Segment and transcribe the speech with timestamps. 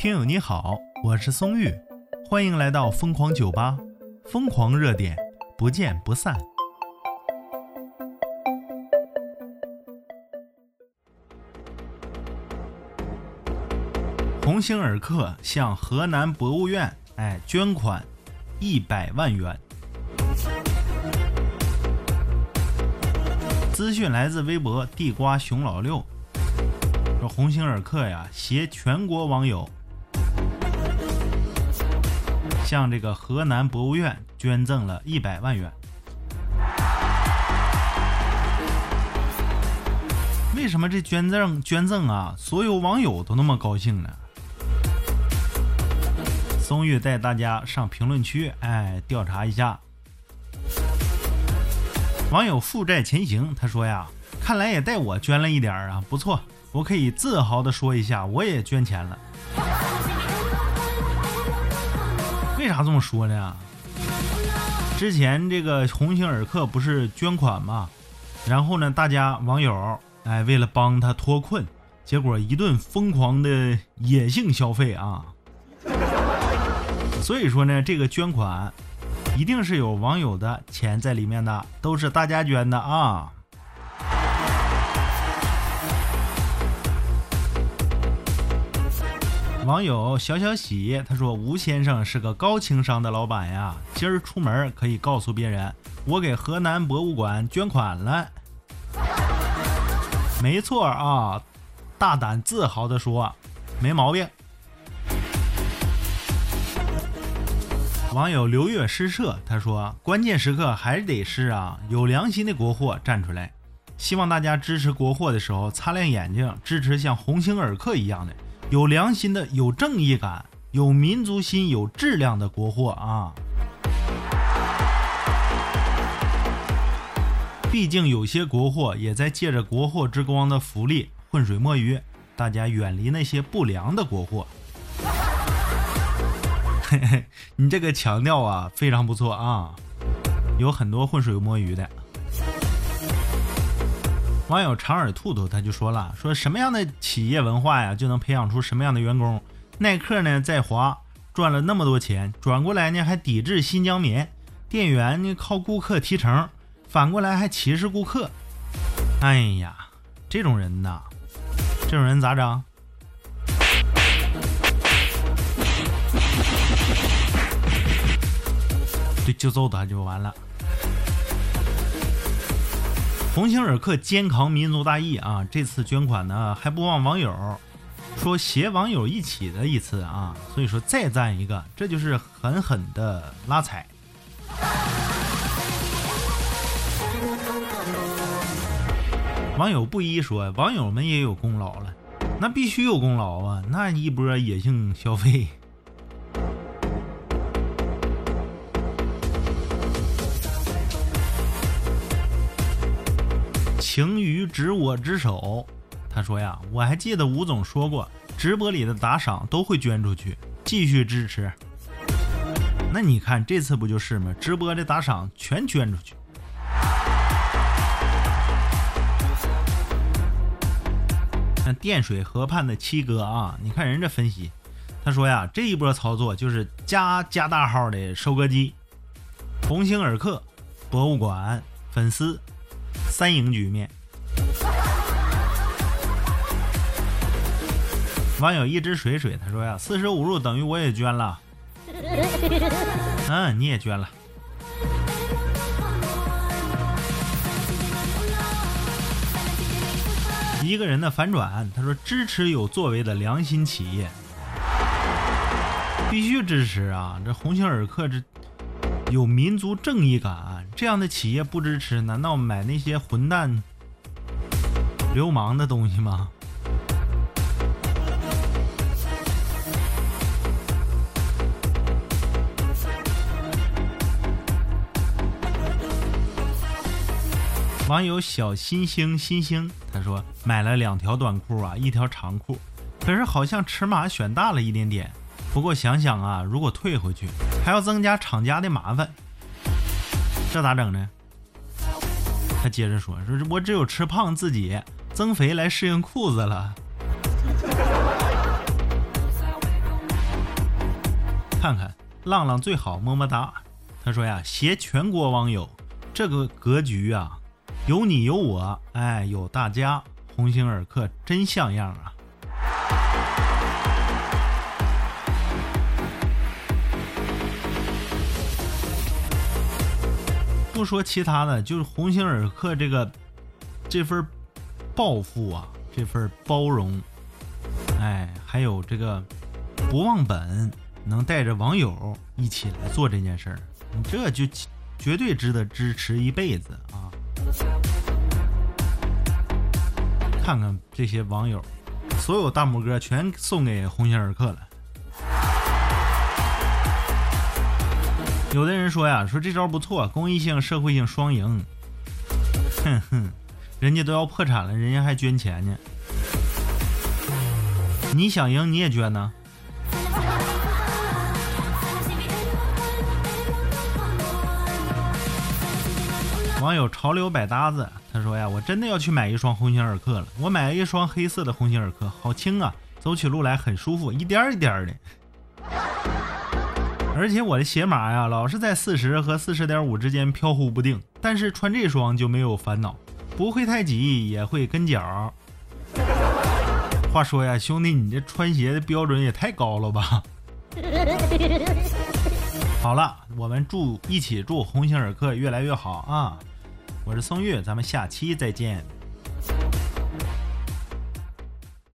[0.00, 1.70] 听友你好，我是松玉，
[2.26, 3.76] 欢迎来到疯狂酒吧，
[4.24, 5.14] 疯狂热点，
[5.58, 6.34] 不见不散。
[14.42, 18.02] 鸿星尔克向河南博物院哎捐款
[18.58, 19.54] 一百万元。
[23.74, 26.02] 资讯来自微博地瓜熊老六，
[27.20, 29.68] 说鸿星尔克呀携全国网友
[32.70, 35.72] 向这个河南博物院捐赠了一百万元。
[40.54, 44.08] 为什么这捐赠捐赠啊，所有网友都那么高兴呢？
[46.62, 49.76] 松玉带大家上评论区，哎，调查一下。
[52.30, 54.06] 网友负债前行，他说呀，
[54.40, 56.40] 看来也带我捐了一点啊，不错，
[56.70, 59.18] 我可以自豪的说一下，我也捐钱了。
[62.60, 63.56] 为啥这么说呢？
[64.98, 67.88] 之前这个鸿星尔克不是捐款嘛，
[68.46, 71.66] 然后呢，大家网友哎，为了帮他脱困，
[72.04, 75.24] 结果一顿疯狂的野性消费啊。
[77.22, 78.70] 所以说呢，这个捐款
[79.38, 83.32] 一定是有网友的钱在里面的，都是大家捐的啊。
[89.70, 95.72] 网友小小喜他说：“吴先生是个高情商的老板呀，今儿出门可以告诉别人，
[96.06, 98.28] 我给河南博物馆捐款了。”
[100.42, 101.40] 没错啊，
[101.96, 103.32] 大胆自豪的说，
[103.78, 104.28] 没毛病。
[108.12, 113.52] 网友刘月诗社他说：“关键时刻还得是啊，有良心的国货站出来。
[113.96, 118.34] 希望大家支持国货的时候擦亮眼睛，支持像鸿星尔克一样的
[118.70, 123.32] 有良心的、有正义感、有民族心、有质量的国货啊！
[127.72, 131.98] 毕竟有些国货也在借着国货之光的福利浑水摸鱼，
[132.36, 134.46] 大家远离那些不良的国货。”
[136.88, 137.24] 嘿嘿，
[137.56, 139.74] 你这个强调啊，非常不错啊，
[140.60, 141.90] 有很多浑水摸鱼的。
[144.50, 149.40] 网友长耳兔兔他就说了，说什么样的企业文化呀，就能培养出什么样的员工。
[149.78, 150.98] 耐克呢，在华
[151.32, 154.32] 赚了那么多钱，转过来呢还抵制新疆棉，
[154.68, 156.48] 店员呢靠顾客提成，
[156.88, 158.28] 反过来还歧视顾客。
[159.20, 159.76] 哎呀，
[160.28, 161.00] 这种人呐，
[161.88, 162.64] 这种人咋整？
[169.24, 170.34] 对就揍他就完了。
[173.32, 175.46] 鸿星尔克肩扛民族大义啊！
[175.48, 177.32] 这次捐款呢，还不忘网友
[178.16, 183.86] 说携网友一起的一次啊，所以说再赞一个，这就是狠狠的拉踩。
[189.56, 191.94] 网友不一说，网友们也有功劳了，
[192.40, 193.62] 那必须有功劳啊！
[193.68, 195.46] 那一波野性消费。
[203.92, 205.66] 情于执我之手，
[206.08, 208.08] 他说呀，我还记得吴总说过，
[208.38, 211.52] 直播里的打赏都会捐出去，继续支持。
[212.92, 214.32] 那你看这次不就是吗？
[214.40, 216.14] 直播的打赏全捐出去。
[221.66, 224.52] 那电水河畔的七哥啊，你看人这分析，
[225.04, 228.72] 他说呀，这一波操作就是加加大号的收割机，
[229.66, 230.40] 鸿星尔克
[230.88, 232.40] 博物馆粉丝。
[233.08, 233.88] 三赢局面。
[238.40, 241.38] 网友一只水水他说呀，四舍五入等于我也捐了。
[243.28, 244.08] 嗯，你也捐了。
[250.62, 254.08] 一个人的反转，他说支持有作为的良心企业，
[256.10, 257.20] 必须支持啊！
[257.24, 258.22] 这鸿星尔克这
[259.10, 260.49] 有民族正义感。
[260.80, 263.62] 这样的企业不支持，难道买那些混蛋、
[265.12, 266.30] 流氓的东西吗？
[277.86, 282.58] 网友小星星星星他说买了两条短裤啊，一条长裤，
[283.04, 285.12] 可是好像尺码选大了一点点。
[285.52, 287.28] 不过想想啊，如果退回去，
[287.66, 289.12] 还要增加厂家的麻烦。
[290.52, 291.08] 这咋整呢？
[292.62, 294.78] 他接着说：“说我只有吃胖自己
[295.14, 296.74] 增肥来适应裤子了。”
[301.62, 301.94] 看看
[302.24, 303.52] 浪浪最好，么么哒。
[304.04, 305.68] 他说呀，携全国网友，
[306.12, 307.38] 这个格局啊，
[307.86, 310.02] 有你有我，哎，有大家，
[310.34, 312.12] 鸿星尔克真像样啊。
[320.80, 323.12] 不说其他的，就是鸿星尔克这个
[323.86, 324.26] 这份
[324.96, 326.98] 抱负啊，这份包容，
[328.00, 329.22] 哎，还有这个
[329.90, 330.72] 不忘本，
[331.04, 333.58] 能带着网友一起来做这件事儿，
[333.94, 334.46] 你这就
[334.98, 337.12] 绝对值得支持一辈子啊！
[340.42, 341.62] 看看这些网友，
[342.20, 344.69] 所有大拇哥全送给鸿星尔克了。
[348.52, 351.64] 有的人说呀，说这招不错，公益性、社会性双赢。
[352.82, 353.30] 哼哼，
[353.78, 355.76] 人家都要破产了，人家还捐钱呢。
[358.12, 359.32] 你想赢，你也捐呢？
[366.60, 370.26] 网友潮流百搭子他说呀，我真的要去买一双鸿星尔克了。
[370.40, 374.94] 我买了一双黑色的鸿星尔克，好轻啊，走起路来很舒服，一颠一颠的。
[377.20, 380.98] 而且我的鞋码呀，老是在四十和四十点五之间飘忽不定。
[381.20, 382.96] 但是穿这双就没有烦恼，
[383.36, 385.30] 不会太挤，也会跟脚。
[387.12, 390.22] 话说呀，兄弟，你这穿鞋的标准也太高了吧？
[392.80, 396.38] 好了，我们祝一起祝鸿星尔克越来越好啊！
[397.04, 398.82] 我是宋玉，咱们下期再见。